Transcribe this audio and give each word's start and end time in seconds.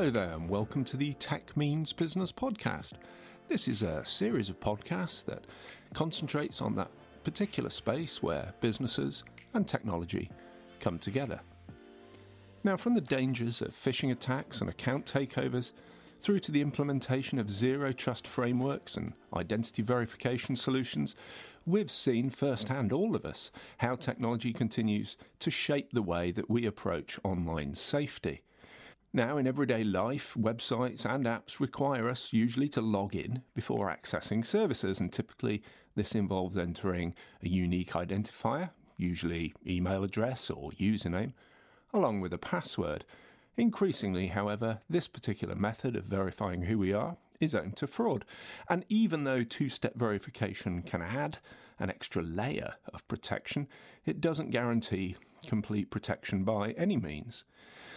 Hello 0.00 0.10
there, 0.10 0.32
and 0.32 0.48
welcome 0.48 0.82
to 0.86 0.96
the 0.96 1.12
Tech 1.12 1.54
Means 1.58 1.92
Business 1.92 2.32
Podcast. 2.32 2.94
This 3.48 3.68
is 3.68 3.82
a 3.82 4.02
series 4.02 4.48
of 4.48 4.58
podcasts 4.58 5.22
that 5.26 5.44
concentrates 5.92 6.62
on 6.62 6.74
that 6.76 6.90
particular 7.22 7.68
space 7.68 8.22
where 8.22 8.54
businesses 8.62 9.22
and 9.52 9.68
technology 9.68 10.30
come 10.80 10.98
together. 10.98 11.38
Now, 12.64 12.78
from 12.78 12.94
the 12.94 13.02
dangers 13.02 13.60
of 13.60 13.74
phishing 13.74 14.10
attacks 14.10 14.62
and 14.62 14.70
account 14.70 15.04
takeovers, 15.04 15.72
through 16.22 16.40
to 16.40 16.50
the 16.50 16.62
implementation 16.62 17.38
of 17.38 17.50
zero 17.50 17.92
trust 17.92 18.26
frameworks 18.26 18.96
and 18.96 19.12
identity 19.36 19.82
verification 19.82 20.56
solutions, 20.56 21.14
we've 21.66 21.90
seen 21.90 22.30
firsthand, 22.30 22.90
all 22.90 23.14
of 23.14 23.26
us, 23.26 23.50
how 23.76 23.96
technology 23.96 24.54
continues 24.54 25.18
to 25.40 25.50
shape 25.50 25.90
the 25.92 26.00
way 26.00 26.32
that 26.32 26.48
we 26.48 26.64
approach 26.64 27.20
online 27.22 27.74
safety. 27.74 28.40
Now, 29.12 29.38
in 29.38 29.46
everyday 29.48 29.82
life, 29.82 30.34
websites 30.38 31.04
and 31.04 31.24
apps 31.24 31.58
require 31.58 32.08
us 32.08 32.32
usually 32.32 32.68
to 32.68 32.80
log 32.80 33.16
in 33.16 33.42
before 33.54 33.88
accessing 33.88 34.46
services, 34.46 35.00
and 35.00 35.12
typically 35.12 35.64
this 35.96 36.14
involves 36.14 36.56
entering 36.56 37.16
a 37.42 37.48
unique 37.48 37.90
identifier, 37.94 38.70
usually 38.96 39.52
email 39.66 40.04
address 40.04 40.48
or 40.48 40.70
username, 40.72 41.32
along 41.92 42.20
with 42.20 42.32
a 42.32 42.38
password. 42.38 43.04
Increasingly, 43.56 44.28
however, 44.28 44.78
this 44.88 45.08
particular 45.08 45.56
method 45.56 45.96
of 45.96 46.04
verifying 46.04 46.62
who 46.62 46.78
we 46.78 46.92
are 46.92 47.16
is 47.40 47.52
open 47.52 47.72
to 47.72 47.88
fraud. 47.88 48.24
And 48.68 48.84
even 48.88 49.24
though 49.24 49.42
two 49.42 49.70
step 49.70 49.96
verification 49.96 50.82
can 50.82 51.02
add 51.02 51.38
an 51.80 51.90
extra 51.90 52.22
layer 52.22 52.74
of 52.94 53.08
protection, 53.08 53.66
it 54.06 54.20
doesn't 54.20 54.50
guarantee 54.50 55.16
complete 55.48 55.90
protection 55.90 56.44
by 56.44 56.70
any 56.72 56.96
means. 56.96 57.42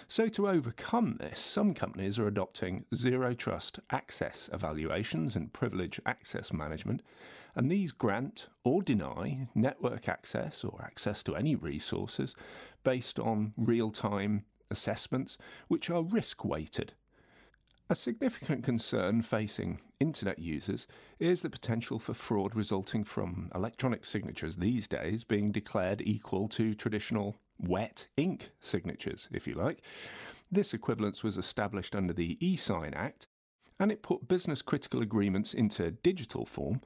So, 0.08 0.28
to 0.30 0.48
overcome 0.48 1.18
this, 1.20 1.40
some 1.40 1.74
companies 1.74 2.20
are 2.20 2.28
adopting 2.28 2.86
zero 2.94 3.34
trust 3.34 3.80
access 3.90 4.50
evaluations 4.54 5.36
and 5.36 5.54
privilege 5.54 6.00
access 6.06 6.52
management, 6.52 7.02
and 7.56 7.72
these 7.72 7.92
grant 7.92 8.50
or 8.64 8.82
deny 8.82 9.48
network 9.56 10.10
access 10.10 10.64
or 10.64 10.82
access 10.84 11.24
to 11.24 11.36
any 11.36 11.56
resources 11.56 12.36
based 12.84 13.20
on 13.20 13.54
real 13.58 13.92
time 13.92 14.46
assessments 14.70 15.38
which 15.68 15.90
are 15.90 16.04
risk 16.04 16.44
weighted. 16.44 16.94
A 17.90 17.96
significant 17.96 18.64
concern 18.64 19.22
facing 19.22 19.80
internet 20.00 20.40
users 20.40 20.88
is 21.20 21.42
the 21.42 21.50
potential 21.50 22.00
for 22.00 22.14
fraud 22.14 22.56
resulting 22.56 23.04
from 23.04 23.52
electronic 23.54 24.06
signatures 24.06 24.56
these 24.56 24.88
days 24.88 25.24
being 25.24 25.52
declared 25.52 26.02
equal 26.02 26.48
to 26.50 26.74
traditional 26.74 27.36
wet 27.64 28.08
ink 28.18 28.52
signatures, 28.60 29.28
if 29.32 29.48
you 29.48 29.56
like. 29.56 29.82
This 30.52 30.74
equivalence 30.74 31.24
was 31.24 31.38
established 31.38 31.96
under 31.96 32.14
the 32.14 32.38
eSign 32.42 32.96
Act 32.96 33.28
and 33.80 33.92
it 33.92 34.04
put 34.04 34.28
business 34.28 34.62
critical 34.62 35.02
agreements 35.02 35.54
into 35.54 35.92
digital 35.92 36.46
form. 36.46 36.82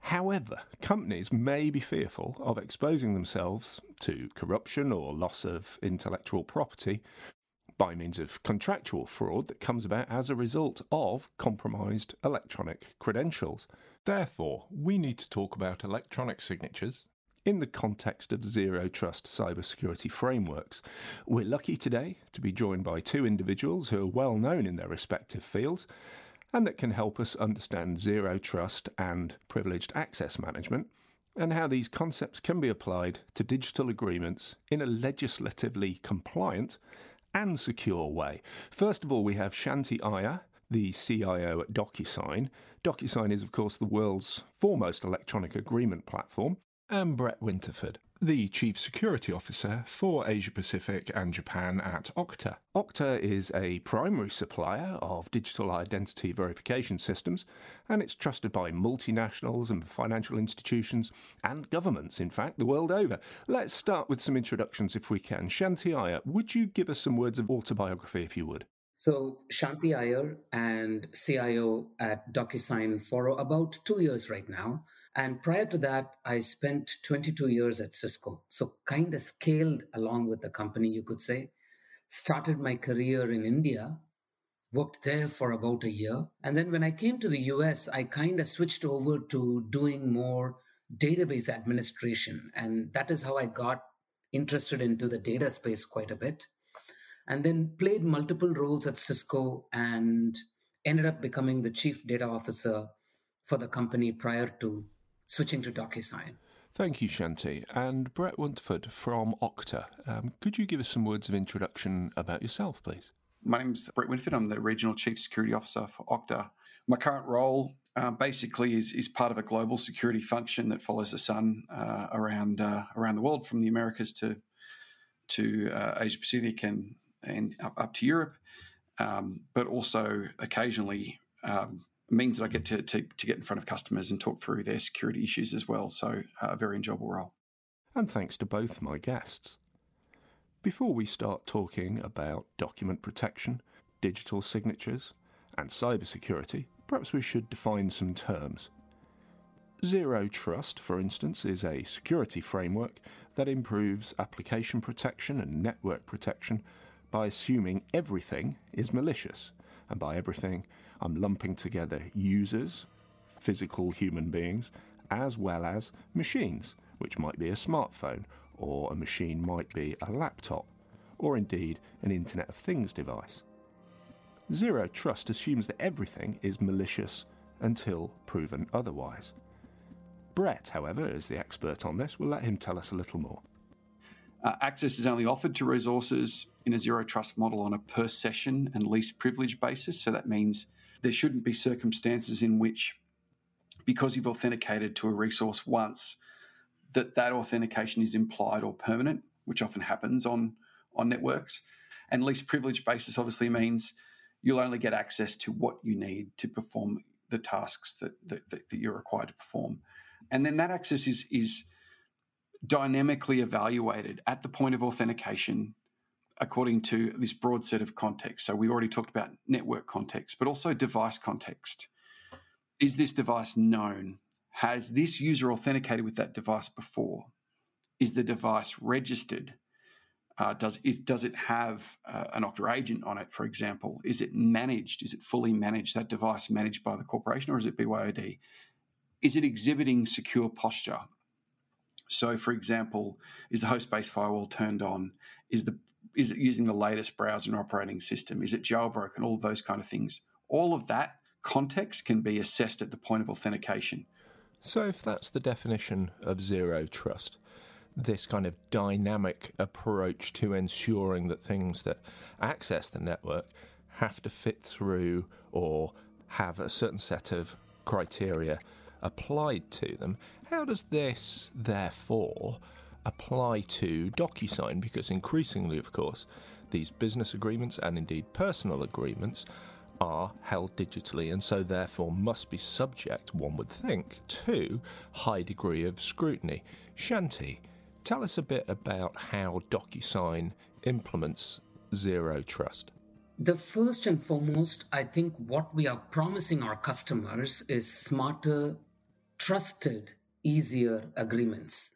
However, 0.00 0.60
companies 0.80 1.32
may 1.32 1.70
be 1.70 1.80
fearful 1.80 2.36
of 2.38 2.58
exposing 2.58 3.14
themselves 3.14 3.80
to 4.00 4.28
corruption 4.34 4.92
or 4.92 5.14
loss 5.14 5.44
of 5.44 5.78
intellectual 5.82 6.44
property 6.44 7.02
by 7.78 7.94
means 7.94 8.18
of 8.18 8.42
contractual 8.42 9.06
fraud 9.06 9.48
that 9.48 9.60
comes 9.60 9.84
about 9.84 10.08
as 10.10 10.30
a 10.30 10.36
result 10.36 10.82
of 10.92 11.28
compromised 11.38 12.14
electronic 12.22 12.94
credentials. 12.98 13.66
Therefore, 14.04 14.66
we 14.70 14.98
need 14.98 15.18
to 15.18 15.28
talk 15.28 15.56
about 15.56 15.82
electronic 15.82 16.40
signatures 16.40 17.06
in 17.44 17.60
the 17.60 17.66
context 17.66 18.32
of 18.32 18.44
zero 18.44 18.88
trust 18.88 19.26
cybersecurity 19.26 20.10
frameworks. 20.10 20.80
We're 21.26 21.44
lucky 21.44 21.76
today 21.76 22.18
to 22.32 22.40
be 22.40 22.52
joined 22.52 22.84
by 22.84 23.00
two 23.00 23.26
individuals 23.26 23.90
who 23.90 24.02
are 24.02 24.06
well 24.06 24.36
known 24.38 24.66
in 24.66 24.76
their 24.76 24.88
respective 24.88 25.44
fields 25.44 25.86
and 26.52 26.66
that 26.66 26.78
can 26.78 26.92
help 26.92 27.20
us 27.20 27.36
understand 27.36 28.00
zero 28.00 28.38
trust 28.38 28.88
and 28.96 29.34
privileged 29.48 29.92
access 29.94 30.38
management 30.38 30.86
and 31.36 31.52
how 31.52 31.66
these 31.66 31.88
concepts 31.88 32.40
can 32.40 32.60
be 32.60 32.68
applied 32.68 33.18
to 33.34 33.44
digital 33.44 33.90
agreements 33.90 34.54
in 34.70 34.80
a 34.80 34.86
legislatively 34.86 36.00
compliant 36.02 36.78
and 37.34 37.58
secure 37.58 38.08
way. 38.08 38.40
First 38.70 39.04
of 39.04 39.10
all, 39.10 39.24
we 39.24 39.34
have 39.34 39.52
Shanthi 39.52 39.98
Iyer, 40.02 40.42
the 40.70 40.92
CIO 40.92 41.60
at 41.60 41.72
DocuSign. 41.72 42.48
DocuSign 42.84 43.32
is, 43.32 43.42
of 43.42 43.50
course, 43.50 43.76
the 43.76 43.84
world's 43.84 44.44
foremost 44.60 45.04
electronic 45.04 45.56
agreement 45.56 46.06
platform. 46.06 46.56
And 46.94 47.16
Brett 47.16 47.40
Winterford, 47.40 47.96
the 48.22 48.46
Chief 48.46 48.78
Security 48.78 49.32
Officer 49.32 49.82
for 49.88 50.28
Asia 50.28 50.52
Pacific 50.52 51.10
and 51.12 51.34
Japan 51.34 51.80
at 51.80 52.12
Okta. 52.16 52.58
Okta 52.72 53.18
is 53.18 53.50
a 53.52 53.80
primary 53.80 54.30
supplier 54.30 54.96
of 55.02 55.28
digital 55.32 55.72
identity 55.72 56.30
verification 56.30 57.00
systems, 57.00 57.46
and 57.88 58.00
it's 58.00 58.14
trusted 58.14 58.52
by 58.52 58.70
multinationals 58.70 59.70
and 59.70 59.88
financial 59.88 60.38
institutions 60.38 61.10
and 61.42 61.68
governments, 61.68 62.20
in 62.20 62.30
fact, 62.30 62.60
the 62.60 62.64
world 62.64 62.92
over. 62.92 63.18
Let's 63.48 63.74
start 63.74 64.08
with 64.08 64.20
some 64.20 64.36
introductions 64.36 64.94
if 64.94 65.10
we 65.10 65.18
can. 65.18 65.48
Shanthi 65.48 66.20
would 66.24 66.54
you 66.54 66.66
give 66.66 66.88
us 66.88 67.00
some 67.00 67.16
words 67.16 67.40
of 67.40 67.50
autobiography 67.50 68.22
if 68.22 68.36
you 68.36 68.46
would? 68.46 68.66
So, 69.04 69.40
Shanthi 69.52 69.94
Iyer 69.94 70.38
and 70.50 71.06
CIO 71.12 71.90
at 72.00 72.32
DocuSign 72.32 73.02
for 73.02 73.26
about 73.38 73.78
two 73.84 74.00
years 74.00 74.30
right 74.30 74.48
now. 74.48 74.86
And 75.14 75.42
prior 75.42 75.66
to 75.66 75.76
that, 75.76 76.14
I 76.24 76.38
spent 76.38 76.90
22 77.02 77.48
years 77.48 77.82
at 77.82 77.92
Cisco. 77.92 78.44
So, 78.48 78.76
kind 78.86 79.12
of 79.12 79.20
scaled 79.20 79.82
along 79.92 80.28
with 80.28 80.40
the 80.40 80.48
company, 80.48 80.88
you 80.88 81.02
could 81.02 81.20
say. 81.20 81.50
Started 82.08 82.58
my 82.58 82.76
career 82.76 83.30
in 83.30 83.44
India, 83.44 83.94
worked 84.72 85.02
there 85.02 85.28
for 85.28 85.52
about 85.52 85.84
a 85.84 85.90
year. 85.90 86.26
And 86.42 86.56
then 86.56 86.72
when 86.72 86.82
I 86.82 86.90
came 86.90 87.18
to 87.18 87.28
the 87.28 87.52
US, 87.52 87.90
I 87.90 88.04
kind 88.04 88.40
of 88.40 88.46
switched 88.46 88.86
over 88.86 89.18
to 89.18 89.66
doing 89.68 90.10
more 90.10 90.56
database 90.96 91.50
administration. 91.50 92.50
And 92.56 92.90
that 92.94 93.10
is 93.10 93.22
how 93.22 93.36
I 93.36 93.44
got 93.44 93.82
interested 94.32 94.80
into 94.80 95.08
the 95.08 95.18
data 95.18 95.50
space 95.50 95.84
quite 95.84 96.10
a 96.10 96.16
bit 96.16 96.46
and 97.28 97.42
then 97.42 97.72
played 97.78 98.04
multiple 98.04 98.48
roles 98.50 98.86
at 98.86 98.96
Cisco 98.96 99.66
and 99.72 100.36
ended 100.84 101.06
up 101.06 101.20
becoming 101.20 101.62
the 101.62 101.70
chief 101.70 102.06
data 102.06 102.24
officer 102.24 102.86
for 103.46 103.58
the 103.58 103.68
company 103.68 104.12
prior 104.12 104.48
to 104.60 104.84
switching 105.26 105.62
to 105.62 105.72
DocuSign. 105.72 106.36
Thank 106.74 107.00
you, 107.00 107.08
Shanthi. 107.08 107.64
And 107.70 108.12
Brett 108.14 108.36
Winterford 108.36 108.90
from 108.90 109.34
Okta. 109.40 109.84
Um, 110.06 110.32
could 110.40 110.58
you 110.58 110.66
give 110.66 110.80
us 110.80 110.88
some 110.88 111.04
words 111.04 111.28
of 111.28 111.34
introduction 111.34 112.10
about 112.16 112.42
yourself, 112.42 112.82
please? 112.82 113.12
My 113.44 113.58
name's 113.58 113.88
Brett 113.94 114.08
Winterford. 114.08 114.34
I'm 114.34 114.46
the 114.46 114.60
Regional 114.60 114.94
Chief 114.94 115.18
Security 115.18 115.54
Officer 115.54 115.86
for 115.86 116.04
Okta. 116.06 116.50
My 116.88 116.96
current 116.96 117.26
role 117.26 117.74
um, 117.96 118.16
basically 118.16 118.74
is, 118.74 118.92
is 118.92 119.08
part 119.08 119.30
of 119.30 119.38
a 119.38 119.42
global 119.42 119.78
security 119.78 120.20
function 120.20 120.68
that 120.70 120.82
follows 120.82 121.12
the 121.12 121.18
sun 121.18 121.62
uh, 121.70 122.08
around 122.12 122.60
uh, 122.60 122.82
around 122.96 123.14
the 123.14 123.22
world, 123.22 123.46
from 123.46 123.60
the 123.60 123.68
Americas 123.68 124.12
to 124.14 124.36
to 125.28 125.70
uh, 125.70 125.98
Asia 126.00 126.18
Pacific 126.18 126.62
and 126.64 126.96
and 127.26 127.54
up, 127.62 127.74
up 127.76 127.94
to 127.94 128.06
Europe, 128.06 128.34
um, 128.98 129.40
but 129.54 129.66
also 129.66 130.24
occasionally 130.38 131.18
um, 131.42 131.80
means 132.10 132.38
that 132.38 132.44
I 132.44 132.48
get 132.48 132.64
to, 132.66 132.82
to, 132.82 133.02
to, 133.02 133.26
get 133.26 133.36
in 133.36 133.42
front 133.42 133.58
of 133.58 133.66
customers 133.66 134.10
and 134.10 134.20
talk 134.20 134.40
through 134.40 134.62
their 134.62 134.78
security 134.78 135.22
issues 135.24 135.54
as 135.54 135.68
well. 135.68 135.88
So, 135.88 136.22
uh, 136.40 136.48
a 136.48 136.56
very 136.56 136.76
enjoyable 136.76 137.10
role. 137.10 137.34
And 137.94 138.10
thanks 138.10 138.36
to 138.38 138.46
both 138.46 138.82
my 138.82 138.98
guests. 138.98 139.58
Before 140.62 140.94
we 140.94 141.04
start 141.04 141.46
talking 141.46 142.00
about 142.02 142.46
document 142.56 143.02
protection, 143.02 143.60
digital 144.00 144.42
signatures, 144.42 145.12
and 145.56 145.70
cybersecurity, 145.70 146.66
perhaps 146.86 147.12
we 147.12 147.20
should 147.20 147.50
define 147.50 147.90
some 147.90 148.14
terms. 148.14 148.70
Zero 149.84 150.28
Trust, 150.28 150.80
for 150.80 150.98
instance, 150.98 151.44
is 151.44 151.64
a 151.64 151.84
security 151.84 152.40
framework 152.40 152.98
that 153.34 153.48
improves 153.48 154.14
application 154.18 154.80
protection 154.80 155.40
and 155.40 155.62
network 155.62 156.06
protection 156.06 156.62
by 157.14 157.26
assuming 157.26 157.80
everything 157.94 158.56
is 158.72 158.92
malicious. 158.92 159.52
And 159.88 160.00
by 160.00 160.16
everything, 160.16 160.66
I'm 161.00 161.14
lumping 161.14 161.54
together 161.54 162.02
users, 162.12 162.86
physical 163.38 163.92
human 163.92 164.30
beings, 164.30 164.72
as 165.12 165.38
well 165.38 165.64
as 165.64 165.92
machines, 166.12 166.74
which 166.98 167.16
might 167.16 167.38
be 167.38 167.50
a 167.50 167.52
smartphone, 167.52 168.24
or 168.58 168.90
a 168.90 168.96
machine 168.96 169.40
might 169.40 169.72
be 169.72 169.94
a 170.02 170.10
laptop, 170.10 170.66
or 171.18 171.36
indeed 171.36 171.78
an 172.02 172.10
Internet 172.10 172.48
of 172.48 172.56
Things 172.56 172.92
device. 172.92 173.42
Zero 174.52 174.88
Trust 174.88 175.30
assumes 175.30 175.68
that 175.68 175.80
everything 175.80 176.40
is 176.42 176.60
malicious 176.60 177.26
until 177.60 178.10
proven 178.26 178.66
otherwise. 178.74 179.34
Brett, 180.34 180.68
however, 180.74 181.08
is 181.08 181.28
the 181.28 181.38
expert 181.38 181.86
on 181.86 181.96
this. 181.96 182.18
We'll 182.18 182.30
let 182.30 182.42
him 182.42 182.56
tell 182.56 182.76
us 182.76 182.90
a 182.90 182.96
little 182.96 183.20
more. 183.20 183.40
Uh, 184.42 184.56
access 184.60 184.98
is 184.98 185.06
only 185.06 185.24
offered 185.24 185.54
to 185.54 185.64
resources 185.64 186.46
in 186.64 186.72
a 186.72 186.78
zero 186.78 187.04
trust 187.04 187.36
model 187.36 187.60
on 187.60 187.74
a 187.74 187.78
per 187.78 188.08
session 188.08 188.70
and 188.74 188.86
least 188.86 189.18
privilege 189.18 189.60
basis. 189.60 190.00
So 190.00 190.10
that 190.10 190.28
means 190.28 190.66
there 191.02 191.12
shouldn't 191.12 191.44
be 191.44 191.52
circumstances 191.52 192.42
in 192.42 192.58
which, 192.58 192.96
because 193.84 194.16
you've 194.16 194.26
authenticated 194.26 194.96
to 194.96 195.08
a 195.08 195.12
resource 195.12 195.66
once, 195.66 196.16
that 196.92 197.14
that 197.16 197.32
authentication 197.32 198.02
is 198.02 198.14
implied 198.14 198.62
or 198.62 198.72
permanent, 198.72 199.24
which 199.44 199.62
often 199.62 199.82
happens 199.82 200.24
on 200.24 200.54
on 200.96 201.08
networks. 201.08 201.62
And 202.10 202.22
least 202.22 202.46
privilege 202.46 202.84
basis 202.84 203.18
obviously 203.18 203.48
means 203.48 203.94
you'll 204.42 204.60
only 204.60 204.78
get 204.78 204.92
access 204.92 205.36
to 205.36 205.50
what 205.50 205.78
you 205.82 205.96
need 205.98 206.28
to 206.36 206.48
perform 206.48 207.02
the 207.30 207.38
tasks 207.38 207.94
that, 208.00 208.12
that, 208.28 208.50
that 208.50 208.72
you're 208.72 208.94
required 208.94 209.28
to 209.28 209.34
perform. 209.34 209.80
And 210.30 210.44
then 210.44 210.58
that 210.58 210.70
access 210.70 211.06
is, 211.06 211.26
is 211.30 211.64
dynamically 212.64 213.40
evaluated 213.40 214.20
at 214.26 214.42
the 214.42 214.48
point 214.48 214.74
of 214.74 214.82
authentication 214.82 215.74
according 216.40 216.82
to 216.82 217.12
this 217.18 217.32
broad 217.32 217.64
set 217.64 217.82
of 217.82 217.94
context. 217.94 218.46
So 218.46 218.54
we 218.54 218.68
already 218.68 218.88
talked 218.88 219.10
about 219.10 219.30
network 219.46 219.86
context, 219.86 220.38
but 220.38 220.48
also 220.48 220.74
device 220.74 221.18
context. 221.18 221.88
Is 222.80 222.96
this 222.96 223.12
device 223.12 223.56
known? 223.56 224.18
Has 224.50 224.92
this 224.92 225.20
user 225.20 225.52
authenticated 225.52 226.04
with 226.04 226.16
that 226.16 226.34
device 226.34 226.68
before? 226.68 227.26
Is 228.00 228.14
the 228.14 228.24
device 228.24 228.76
registered? 228.80 229.54
Uh, 230.36 230.52
does 230.52 230.80
is, 230.82 230.98
does 230.98 231.22
it 231.22 231.36
have 231.36 231.96
uh, 232.08 232.24
an 232.32 232.42
Okta 232.42 232.76
agent 232.76 233.04
on 233.04 233.18
it, 233.18 233.32
for 233.32 233.44
example? 233.44 234.00
Is 234.04 234.20
it 234.20 234.32
managed? 234.32 235.04
Is 235.04 235.14
it 235.14 235.22
fully 235.22 235.52
managed? 235.52 235.94
That 235.94 236.08
device 236.08 236.50
managed 236.50 236.82
by 236.82 236.96
the 236.96 237.04
corporation, 237.04 237.52
or 237.52 237.58
is 237.58 237.66
it 237.66 237.76
BYOD? 237.76 238.38
Is 239.22 239.36
it 239.36 239.44
exhibiting 239.44 240.06
secure 240.06 240.48
posture? 240.48 240.98
So, 242.08 242.36
for 242.36 242.52
example, 242.52 243.18
is 243.50 243.60
the 243.60 243.68
host-based 243.68 244.10
firewall 244.10 244.46
turned 244.46 244.82
on? 244.82 245.12
Is 245.50 245.64
the 245.64 245.78
is 246.16 246.30
it 246.30 246.38
using 246.38 246.66
the 246.66 246.74
latest 246.74 247.16
browser 247.16 247.50
and 247.50 247.58
operating 247.58 248.00
system? 248.00 248.42
Is 248.42 248.54
it 248.54 248.62
jailbroken? 248.62 249.22
All 249.22 249.34
of 249.34 249.42
those 249.42 249.62
kind 249.62 249.80
of 249.80 249.88
things. 249.88 250.20
All 250.48 250.74
of 250.74 250.86
that 250.86 251.16
context 251.42 252.04
can 252.04 252.22
be 252.22 252.38
assessed 252.38 252.82
at 252.82 252.90
the 252.90 252.96
point 252.96 253.22
of 253.22 253.30
authentication. 253.30 254.06
So, 254.60 254.86
if 254.86 255.02
that's 255.02 255.28
the 255.28 255.40
definition 255.40 256.10
of 256.22 256.40
zero 256.40 256.86
trust, 256.86 257.36
this 257.96 258.26
kind 258.26 258.46
of 258.46 258.54
dynamic 258.70 259.52
approach 259.58 260.32
to 260.34 260.54
ensuring 260.54 261.28
that 261.28 261.44
things 261.44 261.82
that 261.82 261.98
access 262.40 262.88
the 262.88 262.98
network 262.98 263.46
have 263.96 264.20
to 264.22 264.30
fit 264.30 264.62
through 264.62 265.26
or 265.52 265.92
have 266.28 266.58
a 266.58 266.68
certain 266.68 266.98
set 266.98 267.30
of 267.30 267.56
criteria 267.84 268.58
applied 269.02 269.70
to 269.70 269.96
them. 269.96 270.16
How 270.50 270.64
does 270.64 270.84
this, 270.84 271.50
therefore, 271.54 272.58
apply 273.04 273.60
to 273.60 274.10
DocuSign? 274.16 274.80
Because 274.80 275.10
increasingly, 275.10 275.78
of 275.78 275.92
course, 275.92 276.26
these 276.70 276.90
business 276.90 277.34
agreements 277.34 277.78
and 277.82 277.98
indeed 277.98 278.32
personal 278.32 278.82
agreements 278.82 279.44
are 280.00 280.32
held 280.42 280.76
digitally 280.76 281.32
and 281.32 281.42
so 281.42 281.62
therefore 281.62 282.10
must 282.10 282.50
be 282.50 282.58
subject, 282.58 283.34
one 283.34 283.56
would 283.56 283.68
think, 283.68 284.20
to 284.28 284.80
high 285.12 285.42
degree 285.42 285.84
of 285.84 286.00
scrutiny. 286.00 286.62
Shanthi, 286.96 287.58
Tell 288.04 288.22
us 288.22 288.36
a 288.36 288.42
bit 288.42 288.66
about 288.68 289.16
how 289.16 289.62
DocuSign 289.70 290.52
implements 290.82 291.62
zero 291.94 292.42
trust. 292.42 292.92
The 293.38 293.56
first 293.56 294.06
and 294.06 294.22
foremost, 294.22 294.84
I 294.92 295.04
think 295.04 295.32
what 295.46 295.74
we 295.74 295.86
are 295.86 296.02
promising 296.10 296.62
our 296.62 296.76
customers 296.76 297.64
is 297.66 297.90
smarter, 297.90 298.76
trusted, 299.38 300.12
easier 300.42 301.02
agreements. 301.16 301.92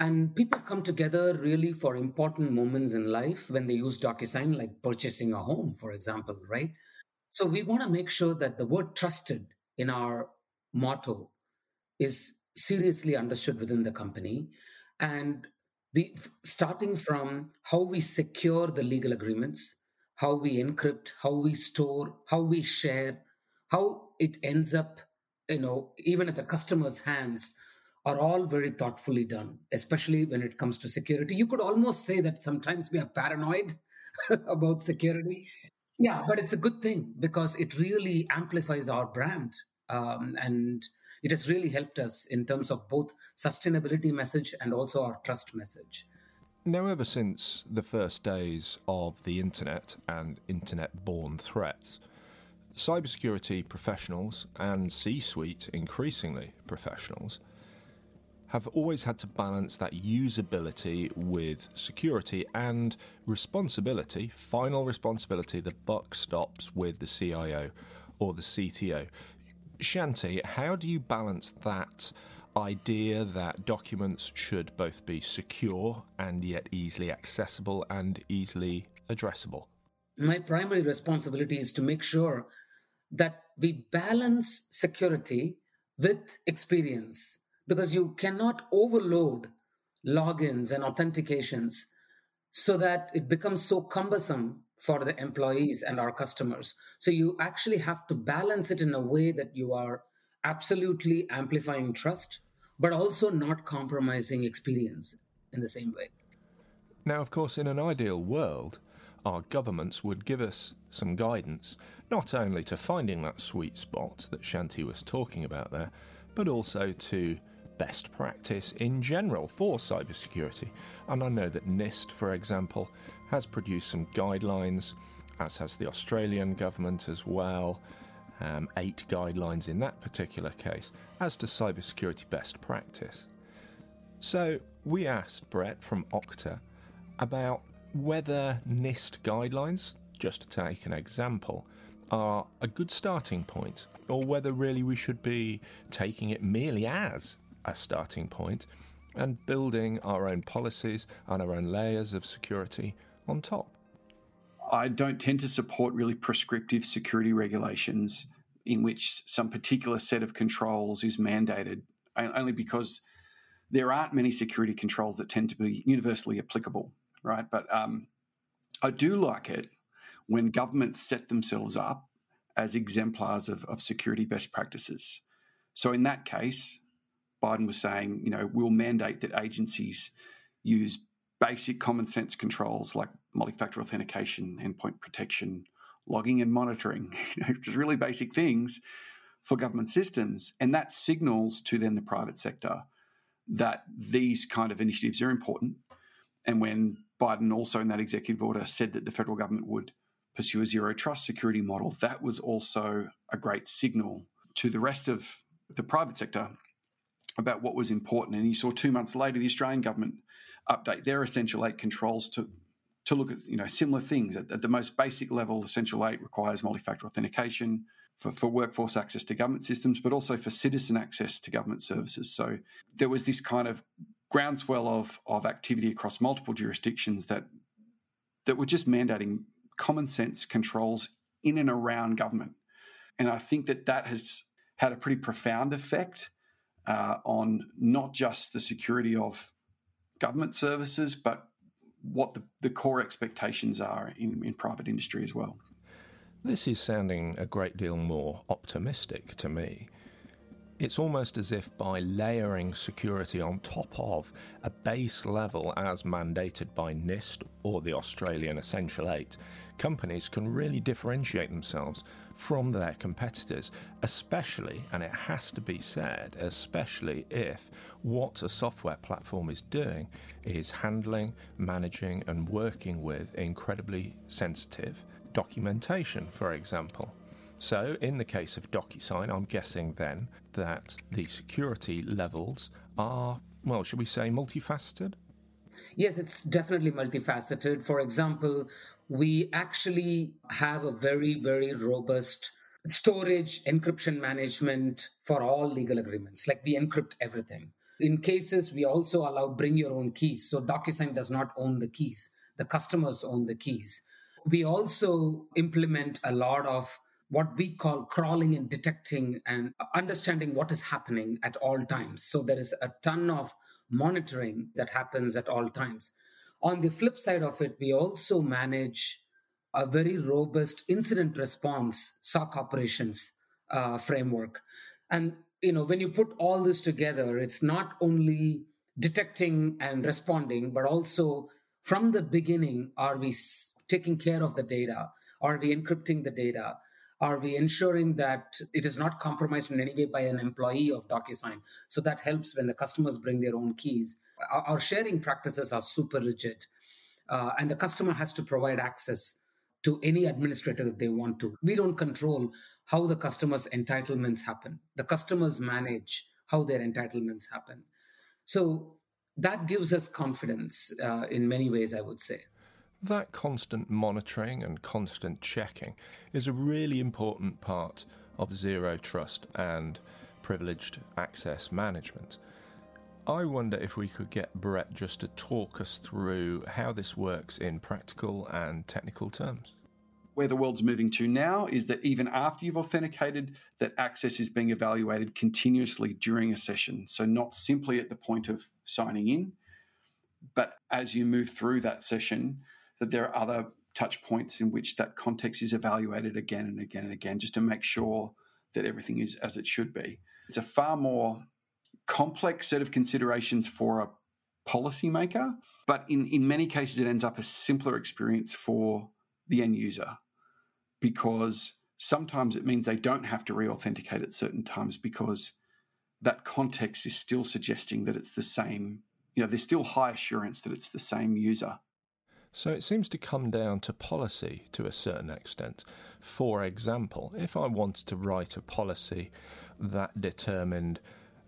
And 0.00 0.34
people 0.34 0.60
come 0.60 0.82
together 0.82 1.34
really 1.34 1.72
for 1.72 1.94
important 1.94 2.52
moments 2.52 2.94
in 2.94 3.06
life 3.06 3.50
when 3.50 3.66
they 3.66 3.74
use 3.74 4.00
DocuSign, 4.00 4.56
like 4.56 4.82
purchasing 4.82 5.32
a 5.34 5.42
home, 5.42 5.74
for 5.74 5.92
example, 5.92 6.36
right? 6.48 6.72
So 7.30 7.46
we 7.46 7.62
want 7.62 7.82
to 7.82 7.88
make 7.88 8.10
sure 8.10 8.34
that 8.34 8.58
the 8.58 8.66
word 8.66 8.96
trusted 8.96 9.46
in 9.78 9.90
our 9.90 10.30
motto 10.72 11.30
is 11.98 12.34
seriously 12.56 13.16
understood 13.16 13.60
within 13.60 13.82
the 13.82 13.92
company 13.92 14.48
and 14.98 15.46
we 15.94 16.14
starting 16.44 16.96
from 16.96 17.48
how 17.62 17.80
we 17.80 18.00
secure 18.00 18.66
the 18.68 18.82
legal 18.82 19.12
agreements 19.12 19.76
how 20.16 20.34
we 20.34 20.62
encrypt 20.62 21.12
how 21.22 21.32
we 21.32 21.54
store 21.54 22.16
how 22.26 22.40
we 22.40 22.62
share 22.62 23.22
how 23.70 24.08
it 24.18 24.36
ends 24.42 24.74
up 24.74 25.00
you 25.48 25.58
know 25.58 25.92
even 25.98 26.28
at 26.28 26.36
the 26.36 26.42
customer's 26.42 26.98
hands 26.98 27.54
are 28.06 28.18
all 28.18 28.46
very 28.46 28.70
thoughtfully 28.70 29.24
done 29.24 29.58
especially 29.72 30.24
when 30.24 30.42
it 30.42 30.58
comes 30.58 30.78
to 30.78 30.88
security 30.88 31.34
you 31.34 31.46
could 31.46 31.60
almost 31.60 32.04
say 32.04 32.20
that 32.20 32.42
sometimes 32.42 32.90
we 32.90 32.98
are 32.98 33.06
paranoid 33.06 33.72
about 34.48 34.82
security 34.82 35.46
yeah 35.98 36.22
but 36.26 36.38
it's 36.38 36.52
a 36.52 36.56
good 36.56 36.80
thing 36.80 37.12
because 37.18 37.56
it 37.56 37.78
really 37.78 38.26
amplifies 38.30 38.88
our 38.88 39.06
brand 39.06 39.54
um, 39.90 40.36
and 40.40 40.86
it 41.22 41.30
has 41.30 41.48
really 41.48 41.68
helped 41.68 41.98
us 41.98 42.26
in 42.26 42.46
terms 42.46 42.70
of 42.70 42.88
both 42.88 43.12
sustainability 43.36 44.12
message 44.12 44.54
and 44.60 44.72
also 44.72 45.02
our 45.02 45.20
trust 45.24 45.54
message. 45.54 46.06
Now, 46.64 46.86
ever 46.86 47.04
since 47.04 47.64
the 47.70 47.82
first 47.82 48.22
days 48.22 48.78
of 48.86 49.22
the 49.24 49.40
internet 49.40 49.96
and 50.08 50.40
internet 50.48 51.04
born 51.04 51.38
threats, 51.38 52.00
cybersecurity 52.76 53.68
professionals 53.68 54.46
and 54.56 54.92
C 54.92 55.20
suite, 55.20 55.68
increasingly 55.72 56.52
professionals, 56.66 57.40
have 58.50 58.66
always 58.68 59.04
had 59.04 59.16
to 59.16 59.28
balance 59.28 59.76
that 59.76 59.92
usability 59.94 61.16
with 61.16 61.68
security 61.74 62.44
and 62.52 62.96
responsibility, 63.26 64.32
final 64.34 64.84
responsibility, 64.84 65.60
the 65.60 65.72
buck 65.86 66.16
stops 66.16 66.74
with 66.74 66.98
the 66.98 67.06
CIO 67.06 67.70
or 68.18 68.34
the 68.34 68.42
CTO. 68.42 69.06
Shanthi, 69.78 70.44
how 70.44 70.74
do 70.74 70.88
you 70.88 70.98
balance 70.98 71.52
that 71.62 72.12
idea 72.56 73.24
that 73.24 73.64
documents 73.66 74.32
should 74.34 74.76
both 74.76 75.06
be 75.06 75.20
secure 75.20 76.02
and 76.18 76.44
yet 76.44 76.68
easily 76.72 77.12
accessible 77.12 77.86
and 77.88 78.22
easily 78.28 78.84
addressable? 79.08 79.66
My 80.18 80.40
primary 80.40 80.82
responsibility 80.82 81.56
is 81.56 81.70
to 81.72 81.82
make 81.82 82.02
sure 82.02 82.46
that 83.12 83.42
we 83.58 83.86
balance 83.92 84.66
security 84.70 85.56
with 85.98 86.38
experience 86.46 87.39
because 87.70 87.94
you 87.94 88.12
cannot 88.18 88.62
overload 88.72 89.46
logins 90.04 90.72
and 90.72 90.82
authentications 90.82 91.84
so 92.50 92.76
that 92.76 93.12
it 93.14 93.28
becomes 93.28 93.62
so 93.62 93.80
cumbersome 93.80 94.58
for 94.76 95.04
the 95.04 95.16
employees 95.20 95.84
and 95.84 96.00
our 96.00 96.10
customers. 96.10 96.74
So 96.98 97.12
you 97.12 97.36
actually 97.38 97.78
have 97.78 98.08
to 98.08 98.14
balance 98.16 98.72
it 98.72 98.80
in 98.80 98.92
a 98.92 99.00
way 99.00 99.30
that 99.30 99.54
you 99.54 99.72
are 99.72 100.02
absolutely 100.42 101.28
amplifying 101.30 101.92
trust, 101.92 102.40
but 102.80 102.92
also 102.92 103.30
not 103.30 103.64
compromising 103.64 104.42
experience 104.42 105.16
in 105.52 105.60
the 105.60 105.68
same 105.68 105.94
way. 105.96 106.08
Now, 107.04 107.20
of 107.20 107.30
course, 107.30 107.56
in 107.56 107.68
an 107.68 107.78
ideal 107.78 108.20
world, 108.20 108.80
our 109.24 109.42
governments 109.42 110.02
would 110.02 110.24
give 110.24 110.40
us 110.40 110.74
some 110.90 111.14
guidance, 111.14 111.76
not 112.10 112.34
only 112.34 112.64
to 112.64 112.76
finding 112.76 113.22
that 113.22 113.40
sweet 113.40 113.78
spot 113.78 114.26
that 114.32 114.42
Shanthi 114.42 114.84
was 114.84 115.04
talking 115.04 115.44
about 115.44 115.70
there, 115.70 115.92
but 116.34 116.48
also 116.48 116.90
to 116.90 117.38
best 117.80 118.12
practice 118.12 118.72
in 118.72 119.00
general 119.00 119.48
for 119.48 119.78
cybersecurity. 119.78 120.68
And 121.08 121.22
I 121.22 121.30
know 121.30 121.48
that 121.48 121.66
NIST, 121.66 122.10
for 122.10 122.34
example, 122.34 122.90
has 123.30 123.46
produced 123.46 123.88
some 123.88 124.04
guidelines, 124.14 124.92
as 125.38 125.56
has 125.56 125.76
the 125.76 125.86
Australian 125.86 126.52
government 126.54 127.08
as 127.08 127.26
well. 127.26 127.80
Um, 128.42 128.68
eight 128.76 129.04
guidelines 129.08 129.68
in 129.68 129.78
that 129.80 129.98
particular 130.00 130.50
case 130.50 130.92
as 131.20 131.36
to 131.36 131.46
cybersecurity 131.46 132.28
best 132.28 132.60
practice. 132.60 133.26
So 134.20 134.60
we 134.84 135.06
asked 135.06 135.48
Brett 135.48 135.82
from 135.82 136.04
Okta 136.12 136.60
about 137.18 137.62
whether 137.94 138.60
NIST 138.68 139.20
guidelines, 139.22 139.94
just 140.18 140.42
to 140.42 140.48
take 140.48 140.84
an 140.84 140.92
example, 140.92 141.66
are 142.10 142.46
a 142.60 142.66
good 142.66 142.90
starting 142.90 143.44
point, 143.44 143.86
or 144.08 144.22
whether 144.22 144.52
really 144.52 144.82
we 144.82 144.96
should 144.96 145.22
be 145.22 145.60
taking 145.90 146.28
it 146.28 146.42
merely 146.42 146.86
as 146.86 147.36
a 147.64 147.74
starting 147.74 148.28
point 148.28 148.66
and 149.14 149.44
building 149.46 149.98
our 150.00 150.28
own 150.28 150.42
policies 150.42 151.06
and 151.26 151.42
our 151.42 151.54
own 151.54 151.64
layers 151.64 152.12
of 152.12 152.24
security 152.24 152.94
on 153.28 153.42
top. 153.42 153.68
I 154.72 154.88
don't 154.88 155.20
tend 155.20 155.40
to 155.40 155.48
support 155.48 155.94
really 155.94 156.14
prescriptive 156.14 156.84
security 156.84 157.32
regulations 157.32 158.26
in 158.64 158.82
which 158.82 159.22
some 159.26 159.48
particular 159.48 159.98
set 159.98 160.22
of 160.22 160.34
controls 160.34 161.02
is 161.02 161.16
mandated, 161.16 161.82
only 162.16 162.52
because 162.52 163.00
there 163.70 163.92
aren't 163.92 164.12
many 164.12 164.30
security 164.30 164.74
controls 164.74 165.16
that 165.16 165.28
tend 165.28 165.50
to 165.50 165.56
be 165.56 165.82
universally 165.86 166.38
applicable, 166.38 166.92
right? 167.22 167.46
But 167.50 167.72
um, 167.74 168.08
I 168.82 168.90
do 168.90 169.16
like 169.16 169.48
it 169.48 169.68
when 170.26 170.50
governments 170.50 171.00
set 171.00 171.28
themselves 171.28 171.76
up 171.76 172.08
as 172.56 172.74
exemplars 172.74 173.48
of, 173.48 173.64
of 173.64 173.80
security 173.80 174.24
best 174.24 174.52
practices. 174.52 175.20
So 175.74 175.92
in 175.92 176.02
that 176.02 176.24
case, 176.24 176.79
Biden 177.42 177.66
was 177.66 177.80
saying, 177.80 178.20
you 178.22 178.30
know, 178.30 178.50
we'll 178.52 178.70
mandate 178.70 179.20
that 179.20 179.38
agencies 179.40 180.10
use 180.62 180.98
basic 181.40 181.80
common 181.80 182.06
sense 182.06 182.36
controls 182.36 182.94
like 182.94 183.08
multi-factor 183.34 183.80
authentication, 183.80 184.58
endpoint 184.62 185.00
protection, 185.00 185.64
logging 186.06 186.42
and 186.42 186.52
monitoring, 186.52 187.14
you 187.36 187.42
know, 187.42 187.54
just 187.60 187.76
really 187.76 187.96
basic 187.96 188.34
things 188.34 188.80
for 189.42 189.56
government 189.56 189.88
systems. 189.88 190.52
And 190.60 190.74
that 190.74 190.92
signals 190.92 191.60
to 191.62 191.78
then 191.78 191.94
the 191.94 192.02
private 192.02 192.38
sector 192.38 192.82
that 193.48 193.84
these 193.98 194.46
kind 194.46 194.70
of 194.70 194.80
initiatives 194.80 195.22
are 195.22 195.30
important. 195.30 195.76
And 196.46 196.60
when 196.60 196.98
Biden 197.20 197.54
also 197.54 197.80
in 197.80 197.88
that 197.88 198.00
executive 198.00 198.42
order 198.42 198.64
said 198.64 198.92
that 198.92 199.04
the 199.04 199.10
federal 199.10 199.36
government 199.36 199.66
would 199.66 199.92
pursue 200.36 200.62
a 200.62 200.66
zero 200.66 200.92
trust 200.94 201.26
security 201.26 201.60
model, 201.60 201.96
that 202.00 202.22
was 202.22 202.38
also 202.38 203.08
a 203.32 203.36
great 203.36 203.66
signal 203.66 204.26
to 204.56 204.70
the 204.70 204.80
rest 204.80 205.08
of 205.08 205.36
the 205.68 205.82
private 205.82 206.16
sector 206.16 206.50
about 207.38 207.62
what 207.62 207.74
was 207.74 207.90
important. 207.90 208.36
And 208.36 208.46
you 208.46 208.54
saw 208.54 208.70
two 208.70 208.92
months 208.92 209.14
later 209.14 209.38
the 209.38 209.46
Australian 209.46 209.80
government 209.80 210.14
update 210.68 211.04
their 211.04 211.22
Essential 211.22 211.64
8 211.64 211.78
controls 211.78 212.28
to 212.30 212.48
to 213.06 213.14
look 213.14 213.32
at 213.32 213.38
you 213.46 213.56
know 213.56 213.66
similar 213.66 214.00
things 214.00 214.36
at, 214.36 214.50
at 214.52 214.62
the 214.62 214.68
most 214.68 214.96
basic 214.96 215.30
level. 215.30 215.64
Essential 215.64 216.06
8 216.06 216.22
requires 216.22 216.62
multi-factor 216.62 217.06
authentication 217.06 217.84
for, 218.18 218.32
for 218.32 218.48
workforce 218.48 218.96
access 218.96 219.24
to 219.24 219.34
government 219.34 219.64
systems, 219.64 219.98
but 219.98 220.12
also 220.12 220.36
for 220.36 220.50
citizen 220.50 220.96
access 220.96 221.40
to 221.40 221.50
government 221.50 221.82
services. 221.82 222.30
So 222.34 222.58
there 222.94 223.08
was 223.08 223.24
this 223.24 223.40
kind 223.40 223.66
of 223.66 223.82
groundswell 224.30 224.86
of 224.86 225.20
of 225.26 225.46
activity 225.46 225.90
across 225.90 226.20
multiple 226.20 226.54
jurisdictions 226.54 227.26
that 227.26 227.44
that 228.46 228.56
were 228.56 228.66
just 228.66 228.88
mandating 228.88 229.44
common 229.76 230.06
sense 230.06 230.44
controls 230.44 231.10
in 231.42 231.58
and 231.58 231.70
around 231.70 232.16
government. 232.16 232.52
And 233.18 233.28
I 233.28 233.38
think 233.38 233.66
that 233.66 233.86
that 233.86 234.06
has 234.06 234.42
had 234.76 234.92
a 234.92 234.96
pretty 234.96 235.20
profound 235.20 235.72
effect 235.72 236.30
uh, 236.86 237.16
on 237.24 237.68
not 237.78 238.12
just 238.12 238.52
the 238.52 238.60
security 238.60 239.16
of 239.16 239.52
government 240.18 240.54
services, 240.54 241.14
but 241.14 241.48
what 242.02 242.34
the, 242.34 242.42
the 242.60 242.70
core 242.70 243.00
expectations 243.00 243.80
are 243.80 244.12
in, 244.16 244.42
in 244.44 244.54
private 244.54 244.88
industry 244.88 245.22
as 245.24 245.34
well. 245.34 245.58
This 246.42 246.66
is 246.66 246.80
sounding 246.80 247.34
a 247.38 247.44
great 247.44 247.76
deal 247.76 247.96
more 247.96 248.42
optimistic 248.48 249.34
to 249.36 249.48
me. 249.48 249.88
It's 250.80 250.98
almost 250.98 251.36
as 251.36 251.52
if 251.52 251.76
by 251.76 252.00
layering 252.00 252.72
security 252.72 253.38
on 253.42 253.58
top 253.58 253.94
of 253.98 254.32
a 254.62 254.70
base 254.70 255.26
level 255.26 255.74
as 255.76 256.04
mandated 256.04 256.74
by 256.74 256.94
NIST 256.94 257.42
or 257.62 257.82
the 257.82 257.92
Australian 257.92 258.56
Essential 258.56 259.10
8, 259.10 259.36
companies 259.76 260.30
can 260.30 260.50
really 260.50 260.80
differentiate 260.80 261.50
themselves 261.50 262.02
from 262.34 262.72
their 262.72 262.96
competitors, 262.98 263.72
especially, 264.02 264.82
and 264.90 265.02
it 265.02 265.14
has 265.14 265.50
to 265.50 265.60
be 265.60 265.80
said, 265.80 266.34
especially 266.40 267.26
if 267.28 267.70
what 268.00 268.42
a 268.42 268.48
software 268.48 268.96
platform 269.02 269.50
is 269.50 269.60
doing 269.60 270.08
is 270.44 270.70
handling, 270.70 271.34
managing, 271.58 272.24
and 272.26 272.48
working 272.48 273.02
with 273.02 273.34
incredibly 273.34 274.16
sensitive 274.28 275.04
documentation, 275.34 276.26
for 276.30 276.54
example. 276.54 277.12
So, 277.62 277.94
in 278.00 278.16
the 278.16 278.24
case 278.24 278.56
of 278.56 278.70
DocuSign, 278.70 279.28
I'm 279.28 279.44
guessing 279.44 279.92
then 279.98 280.28
that 280.54 280.96
the 281.12 281.26
security 281.26 282.00
levels 282.00 282.70
are, 282.96 283.38
well, 283.64 283.82
should 283.82 283.98
we 283.98 284.06
say 284.06 284.30
multifaceted? 284.30 285.12
Yes, 285.94 286.16
it's 286.16 286.42
definitely 286.42 286.90
multifaceted. 286.90 287.82
For 287.84 288.00
example, 288.00 288.66
we 289.10 289.50
actually 289.52 290.32
have 290.48 290.84
a 290.84 290.90
very, 290.90 291.42
very 291.42 291.74
robust 291.74 292.50
storage 292.88 293.62
encryption 293.64 294.18
management 294.18 295.10
for 295.24 295.42
all 295.42 295.70
legal 295.70 295.98
agreements. 295.98 296.48
Like 296.48 296.62
we 296.64 296.78
encrypt 296.78 297.16
everything. 297.20 297.70
In 298.00 298.22
cases, 298.22 298.72
we 298.72 298.86
also 298.86 299.20
allow 299.20 299.48
bring 299.48 299.76
your 299.76 299.92
own 299.92 300.12
keys. 300.12 300.48
So 300.48 300.62
DocuSign 300.62 301.14
does 301.14 301.30
not 301.30 301.50
own 301.58 301.78
the 301.78 301.88
keys, 301.88 302.32
the 302.56 302.64
customers 302.64 303.22
own 303.22 303.44
the 303.44 303.54
keys. 303.54 304.02
We 304.46 304.64
also 304.64 305.44
implement 305.56 306.20
a 306.24 306.32
lot 306.32 306.64
of 306.64 306.98
what 307.30 307.56
we 307.56 307.70
call 307.70 308.04
crawling 308.04 308.56
and 308.56 308.68
detecting 308.68 309.40
and 309.46 309.72
understanding 309.94 310.54
what 310.54 310.72
is 310.72 310.82
happening 310.82 311.38
at 311.42 311.56
all 311.56 311.80
times. 311.86 312.24
So 312.24 312.42
there 312.42 312.58
is 312.58 312.74
a 312.82 312.90
ton 313.02 313.30
of 313.30 313.54
monitoring 313.90 314.68
that 314.74 314.90
happens 314.90 315.36
at 315.36 315.48
all 315.48 315.68
times. 315.68 316.14
On 316.62 316.80
the 316.80 316.90
flip 316.90 317.16
side 317.16 317.42
of 317.42 317.60
it, 317.60 317.76
we 317.80 317.92
also 317.92 318.42
manage 318.42 319.20
a 319.74 319.86
very 319.86 320.18
robust 320.18 320.82
incident 320.88 321.38
response 321.38 322.14
SOC 322.20 322.56
operations 322.56 323.32
uh, 323.70 323.96
framework. 323.96 324.60
And 325.10 325.34
you 325.62 325.72
know, 325.72 325.84
when 325.84 326.00
you 326.00 326.08
put 326.08 326.34
all 326.38 326.62
this 326.62 326.80
together, 326.80 327.38
it's 327.38 327.62
not 327.62 327.92
only 328.00 328.64
detecting 328.98 329.76
and 329.80 330.04
responding, 330.04 330.72
but 330.72 330.84
also 330.84 331.48
from 331.82 332.10
the 332.10 332.22
beginning, 332.22 332.90
are 332.96 333.16
we 333.16 333.34
taking 333.88 334.16
care 334.16 334.42
of 334.42 334.54
the 334.54 334.62
data? 334.62 335.10
Are 335.40 335.58
we 335.58 335.74
encrypting 335.74 336.24
the 336.24 336.30
data? 336.30 336.76
Are 337.20 337.38
we 337.38 337.56
ensuring 337.56 338.14
that 338.16 338.56
it 338.72 338.86
is 338.86 338.96
not 338.96 339.20
compromised 339.20 339.70
in 339.70 339.80
any 339.80 339.94
way 339.94 340.06
by 340.06 340.20
an 340.20 340.40
employee 340.40 340.90
of 340.90 341.06
DocuSign? 341.08 341.60
So 341.88 342.00
that 342.00 342.20
helps 342.20 342.56
when 342.56 342.66
the 342.66 342.74
customers 342.74 343.18
bring 343.18 343.40
their 343.40 343.54
own 343.54 343.74
keys. 343.74 344.16
Our, 344.50 344.62
our 344.62 344.80
sharing 344.80 345.20
practices 345.20 345.72
are 345.72 345.82
super 345.82 346.20
rigid, 346.20 346.64
uh, 347.28 347.50
and 347.58 347.70
the 347.70 347.76
customer 347.76 348.14
has 348.14 348.32
to 348.34 348.42
provide 348.42 348.80
access 348.80 349.34
to 349.82 350.00
any 350.02 350.26
administrator 350.26 350.84
that 350.84 350.98
they 350.98 351.08
want 351.08 351.40
to. 351.40 351.56
We 351.62 351.74
don't 351.74 351.96
control 351.96 352.50
how 352.86 353.06
the 353.06 353.16
customer's 353.16 353.66
entitlements 353.68 354.44
happen. 354.44 354.78
The 354.96 355.04
customers 355.04 355.60
manage 355.60 356.28
how 356.46 356.64
their 356.64 356.80
entitlements 356.80 357.44
happen. 357.50 357.82
So 358.44 358.96
that 359.36 359.66
gives 359.66 359.92
us 359.94 360.08
confidence 360.08 360.92
uh, 361.02 361.22
in 361.30 361.48
many 361.48 361.70
ways, 361.70 361.94
I 361.94 362.00
would 362.00 362.20
say. 362.20 362.40
That 363.02 363.32
constant 363.32 363.88
monitoring 363.88 364.62
and 364.62 364.82
constant 364.82 365.40
checking 365.40 365.94
is 366.34 366.46
a 366.46 366.52
really 366.52 367.00
important 367.00 367.62
part 367.62 368.04
of 368.38 368.52
zero 368.52 368.98
trust 368.98 369.46
and 369.54 369.98
privileged 370.42 371.00
access 371.16 371.72
management. 371.72 372.36
I 373.26 373.46
wonder 373.46 373.78
if 373.78 373.96
we 373.96 374.06
could 374.06 374.28
get 374.28 374.52
Brett 374.54 374.92
just 374.92 375.20
to 375.20 375.28
talk 375.28 375.80
us 375.80 375.96
through 375.96 376.64
how 376.66 376.92
this 376.92 377.16
works 377.16 377.56
in 377.56 377.80
practical 377.80 378.46
and 378.48 378.86
technical 378.86 379.30
terms. 379.30 379.74
Where 380.34 380.48
the 380.48 380.56
world's 380.56 380.82
moving 380.82 381.10
to 381.12 381.26
now 381.26 381.66
is 381.66 381.86
that 381.86 382.04
even 382.04 382.28
after 382.28 382.66
you've 382.66 382.76
authenticated, 382.76 383.54
that 383.78 383.94
access 383.96 384.40
is 384.40 384.50
being 384.50 384.70
evaluated 384.70 385.34
continuously 385.34 386.12
during 386.12 386.52
a 386.52 386.56
session. 386.56 387.04
So 387.08 387.24
not 387.24 387.54
simply 387.54 387.98
at 387.98 388.10
the 388.10 388.14
point 388.14 388.50
of 388.50 388.68
signing 388.84 389.28
in, 389.28 389.52
but 390.54 390.74
as 390.90 391.14
you 391.14 391.24
move 391.24 391.48
through 391.48 391.80
that 391.80 392.02
session, 392.02 392.60
that 393.00 393.10
there 393.10 393.28
are 393.28 393.42
other 393.42 393.66
touch 393.94 394.22
points 394.22 394.60
in 394.60 394.70
which 394.70 394.96
that 394.96 395.16
context 395.16 395.62
is 395.62 395.72
evaluated 395.72 396.36
again 396.36 396.66
and 396.66 396.80
again 396.80 397.04
and 397.04 397.12
again 397.12 397.38
just 397.38 397.54
to 397.54 397.60
make 397.60 397.82
sure 397.82 398.32
that 398.74 398.86
everything 398.86 399.18
is 399.18 399.34
as 399.36 399.56
it 399.56 399.66
should 399.66 399.92
be. 399.92 400.20
It's 400.48 400.56
a 400.56 400.62
far 400.62 400.96
more 400.96 401.44
complex 402.06 402.68
set 402.68 402.82
of 402.82 402.90
considerations 402.90 403.68
for 403.68 404.00
a 404.00 404.10
policymaker, 404.68 405.54
but 405.86 406.04
in, 406.08 406.26
in 406.26 406.46
many 406.46 406.66
cases, 406.66 406.98
it 406.98 407.06
ends 407.06 407.24
up 407.24 407.38
a 407.38 407.42
simpler 407.42 407.96
experience 407.96 408.54
for 408.54 409.10
the 409.48 409.62
end 409.62 409.74
user 409.74 410.18
because 411.00 411.74
sometimes 411.98 412.56
it 412.56 412.64
means 412.64 412.86
they 412.86 412.96
don't 412.96 413.24
have 413.24 413.44
to 413.46 413.54
re 413.54 413.68
authenticate 413.68 414.22
at 414.22 414.32
certain 414.32 414.62
times 414.62 414.96
because 414.96 415.52
that 416.22 416.44
context 416.44 417.06
is 417.06 417.16
still 417.16 417.44
suggesting 417.44 418.04
that 418.04 418.16
it's 418.16 418.32
the 418.32 418.42
same. 418.42 419.00
You 419.34 419.42
know, 419.42 419.48
there's 419.48 419.62
still 419.62 419.84
high 419.84 420.10
assurance 420.10 420.60
that 420.62 420.72
it's 420.72 420.90
the 420.90 420.98
same 420.98 421.36
user. 421.36 421.78
So 422.52 422.70
it 422.70 422.82
seems 422.82 423.08
to 423.10 423.18
come 423.18 423.50
down 423.50 423.80
to 423.80 423.92
policy 423.92 424.64
to 424.72 424.86
a 424.86 424.92
certain 424.92 425.30
extent. 425.30 425.84
For 426.20 426.64
example, 426.64 427.32
if 427.36 427.56
I 427.56 427.66
wanted 427.66 428.06
to 428.08 428.16
write 428.16 428.56
a 428.56 428.60
policy 428.60 429.30
that 429.78 430.20
determined 430.20 431.00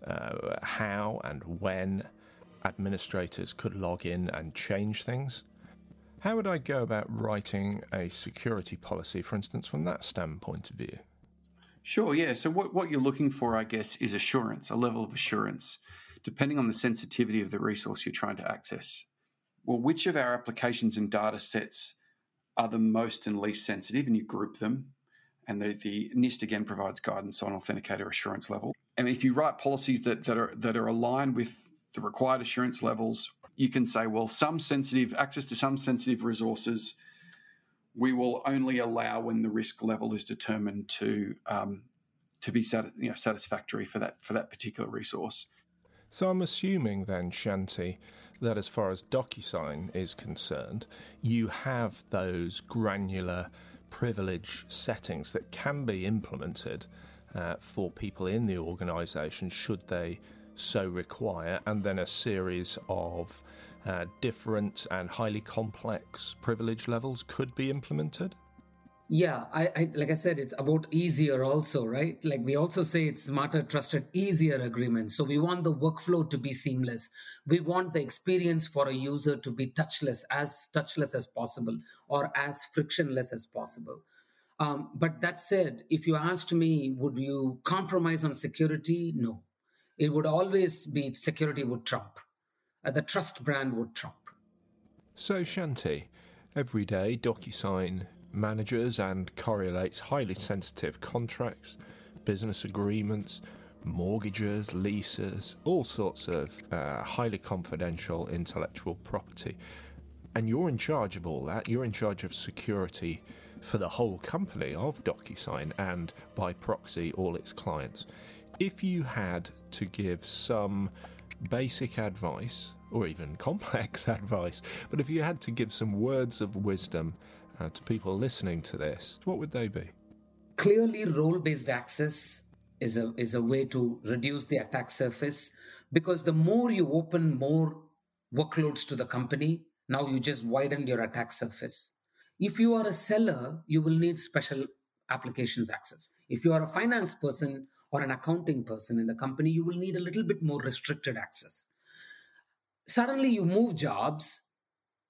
uh, 0.07 0.57
how 0.61 1.21
and 1.23 1.43
when 1.59 2.07
administrators 2.63 3.53
could 3.53 3.75
log 3.75 4.05
in 4.05 4.29
and 4.29 4.55
change 4.55 5.03
things, 5.03 5.43
how 6.19 6.37
would 6.37 6.47
I 6.47 6.57
go 6.57 6.81
about 6.81 7.05
writing 7.09 7.83
a 7.91 8.09
security 8.09 8.77
policy, 8.77 9.21
for 9.21 9.35
instance, 9.35 9.67
from 9.67 9.83
that 9.83 10.05
standpoint 10.05 10.69
of 10.69 10.77
view? 10.77 10.99
Sure, 11.81 12.15
yeah. 12.15 12.33
So, 12.33 12.49
what, 12.49 12.73
what 12.73 12.89
you're 12.89 13.01
looking 13.01 13.29
for, 13.29 13.57
I 13.57 13.65
guess, 13.65 13.97
is 13.97 14.13
assurance, 14.13 14.69
a 14.69 14.75
level 14.75 15.03
of 15.03 15.13
assurance, 15.13 15.79
depending 16.23 16.57
on 16.57 16.67
the 16.67 16.73
sensitivity 16.73 17.41
of 17.41 17.51
the 17.51 17.59
resource 17.59 18.05
you're 18.05 18.13
trying 18.13 18.37
to 18.37 18.49
access 18.49 19.03
well, 19.65 19.79
which 19.79 20.05
of 20.07 20.15
our 20.15 20.33
applications 20.33 20.97
and 20.97 21.09
data 21.09 21.39
sets 21.39 21.95
are 22.57 22.67
the 22.67 22.79
most 22.79 23.27
and 23.27 23.39
least 23.39 23.65
sensitive, 23.65 24.07
and 24.07 24.15
you 24.15 24.23
group 24.23 24.59
them. 24.59 24.93
And 25.47 25.61
the, 25.61 25.73
the 25.73 26.11
NIST 26.15 26.43
again 26.43 26.63
provides 26.63 26.99
guidance 26.99 27.43
on 27.43 27.51
authenticator 27.51 28.07
assurance 28.09 28.49
level. 28.49 28.73
And 28.97 29.09
if 29.09 29.23
you 29.23 29.33
write 29.33 29.57
policies 29.57 30.01
that, 30.01 30.23
that 30.23 30.37
are 30.37 30.53
that 30.55 30.77
are 30.77 30.87
aligned 30.87 31.35
with 31.35 31.71
the 31.93 32.01
required 32.01 32.41
assurance 32.41 32.81
levels, 32.81 33.31
you 33.55 33.69
can 33.69 33.85
say, 33.85 34.07
well, 34.07 34.27
some 34.27 34.59
sensitive 34.59 35.13
access 35.17 35.45
to 35.45 35.55
some 35.55 35.77
sensitive 35.77 36.23
resources, 36.23 36.95
we 37.95 38.13
will 38.13 38.41
only 38.45 38.79
allow 38.79 39.19
when 39.19 39.41
the 39.41 39.49
risk 39.49 39.83
level 39.83 40.13
is 40.13 40.23
determined 40.23 40.87
to 40.89 41.35
um, 41.47 41.83
to 42.41 42.51
be 42.51 42.63
sat, 42.63 42.91
you 42.97 43.09
know, 43.09 43.15
satisfactory 43.15 43.85
for 43.85 43.99
that 43.99 44.21
for 44.21 44.33
that 44.33 44.49
particular 44.49 44.89
resource. 44.89 45.47
So 46.13 46.29
I'm 46.29 46.43
assuming 46.43 47.05
then, 47.05 47.31
Shanthi, 47.31 47.97
that 48.39 48.55
as 48.55 48.67
far 48.67 48.91
as 48.91 49.01
DocuSign 49.01 49.95
is 49.95 50.13
concerned, 50.13 50.85
you 51.23 51.47
have 51.47 52.03
those 52.11 52.59
granular 52.59 53.49
privilege 53.89 54.63
settings 54.67 55.31
that 55.31 55.49
can 55.49 55.85
be 55.85 56.05
implemented 56.05 56.85
uh, 57.33 57.55
for 57.59 57.89
people 57.89 58.27
in 58.27 58.45
the 58.45 58.59
organisation 58.59 59.49
should 59.49 59.87
they 59.87 60.19
so 60.53 60.87
require, 60.87 61.59
and 61.65 61.83
then 61.83 61.97
a 61.97 62.05
series 62.05 62.77
of 62.87 63.41
uh, 63.87 64.05
different 64.21 64.85
and 64.91 65.09
highly 65.09 65.41
complex 65.41 66.35
privilege 66.43 66.87
levels 66.87 67.23
could 67.23 67.55
be 67.55 67.71
implemented? 67.71 68.35
Yeah, 69.15 69.43
I, 69.53 69.69
I, 69.75 69.91
like 69.93 70.09
I 70.09 70.15
said, 70.15 70.39
it's 70.39 70.55
about 70.57 70.87
easier 70.89 71.43
also, 71.43 71.85
right? 71.85 72.17
Like 72.25 72.39
we 72.43 72.55
also 72.55 72.81
say 72.81 73.03
it's 73.03 73.21
smarter, 73.21 73.61
trusted, 73.61 74.07
easier 74.11 74.55
agreements. 74.55 75.15
So 75.15 75.23
we 75.23 75.37
want 75.37 75.63
the 75.63 75.71
workflow 75.71 76.27
to 76.31 76.37
be 76.39 76.51
seamless. 76.51 77.11
We 77.45 77.59
want 77.59 77.93
the 77.93 78.01
experience 78.01 78.65
for 78.65 78.87
a 78.87 78.91
user 78.91 79.37
to 79.37 79.51
be 79.51 79.67
touchless, 79.67 80.23
as 80.31 80.67
touchless 80.73 81.13
as 81.13 81.27
possible, 81.27 81.77
or 82.07 82.31
as 82.35 82.65
frictionless 82.73 83.31
as 83.33 83.45
possible. 83.45 83.99
Um, 84.59 84.89
but 84.95 85.21
that 85.21 85.39
said, 85.39 85.83
if 85.91 86.07
you 86.07 86.15
asked 86.15 86.51
me, 86.51 86.95
would 86.97 87.15
you 87.15 87.59
compromise 87.65 88.23
on 88.23 88.33
security? 88.33 89.13
No, 89.15 89.43
it 89.99 90.11
would 90.11 90.25
always 90.25 90.87
be 90.87 91.13
security 91.13 91.63
would 91.63 91.85
trump. 91.85 92.17
Uh, 92.83 92.89
the 92.89 93.03
trust 93.03 93.43
brand 93.43 93.73
would 93.73 93.93
trump. 93.93 94.15
So 95.13 95.43
Shanthi, 95.43 96.05
every 96.55 96.85
day 96.85 97.15
DocuSign 97.21 98.07
manages 98.33 98.99
and 98.99 99.33
correlates 99.35 99.99
highly 99.99 100.33
sensitive 100.33 100.99
contracts, 100.99 101.77
business 102.25 102.65
agreements, 102.65 103.41
mortgages, 103.83 104.73
leases, 104.73 105.55
all 105.63 105.83
sorts 105.83 106.27
of 106.27 106.49
uh, 106.71 107.03
highly 107.03 107.37
confidential 107.37 108.27
intellectual 108.27 108.95
property. 109.03 109.57
And 110.35 110.49
you're 110.49 110.69
in 110.69 110.77
charge 110.77 111.15
of 111.15 111.27
all 111.27 111.45
that. 111.45 111.67
You're 111.69 111.85
in 111.85 111.91
charge 111.91 112.23
of 112.23 112.33
security 112.33 113.21
for 113.61 113.77
the 113.77 113.89
whole 113.89 114.17
company 114.19 114.75
of 114.75 115.03
DocuSign 115.03 115.71
and 115.77 116.11
by 116.35 116.53
proxy 116.53 117.13
all 117.13 117.35
its 117.35 117.53
clients. 117.53 118.07
If 118.59 118.83
you 118.83 119.03
had 119.03 119.49
to 119.71 119.85
give 119.85 120.25
some 120.25 120.89
basic 121.49 121.97
advice, 121.97 122.73
or 122.91 123.07
even 123.07 123.35
complex 123.37 124.07
advice, 124.07 124.61
but 124.89 124.99
if 124.99 125.09
you 125.09 125.23
had 125.23 125.41
to 125.41 125.51
give 125.51 125.73
some 125.73 125.99
words 125.99 126.41
of 126.41 126.55
wisdom 126.55 127.13
uh, 127.63 127.69
to 127.69 127.81
people 127.83 128.17
listening 128.17 128.61
to 128.61 128.77
this, 128.77 129.19
what 129.25 129.37
would 129.37 129.51
they 129.51 129.67
be? 129.67 129.89
Clearly, 130.57 131.05
role 131.05 131.39
based 131.39 131.69
access 131.69 132.43
is 132.79 132.97
a, 132.97 133.13
is 133.17 133.35
a 133.35 133.41
way 133.41 133.65
to 133.65 133.99
reduce 134.03 134.45
the 134.47 134.57
attack 134.57 134.91
surface 134.91 135.53
because 135.91 136.23
the 136.23 136.33
more 136.33 136.71
you 136.71 136.91
open 136.91 137.37
more 137.37 137.81
workloads 138.33 138.87
to 138.87 138.95
the 138.95 139.05
company, 139.05 139.61
now 139.89 140.07
you 140.07 140.19
just 140.19 140.43
widen 140.43 140.87
your 140.87 141.01
attack 141.01 141.31
surface. 141.31 141.91
If 142.39 142.59
you 142.59 142.73
are 142.75 142.87
a 142.87 142.93
seller, 142.93 143.61
you 143.67 143.81
will 143.81 143.97
need 143.97 144.19
special 144.19 144.65
applications 145.09 145.69
access. 145.69 146.11
If 146.29 146.43
you 146.43 146.53
are 146.53 146.63
a 146.63 146.67
finance 146.67 147.13
person 147.13 147.67
or 147.91 148.01
an 148.01 148.11
accounting 148.11 148.63
person 148.63 148.99
in 148.99 149.07
the 149.07 149.15
company, 149.15 149.49
you 149.49 149.63
will 149.63 149.77
need 149.77 149.95
a 149.95 150.01
little 150.01 150.23
bit 150.23 150.41
more 150.41 150.59
restricted 150.61 151.15
access. 151.15 151.67
Suddenly, 152.87 153.29
you 153.29 153.45
move 153.45 153.75
jobs 153.75 154.41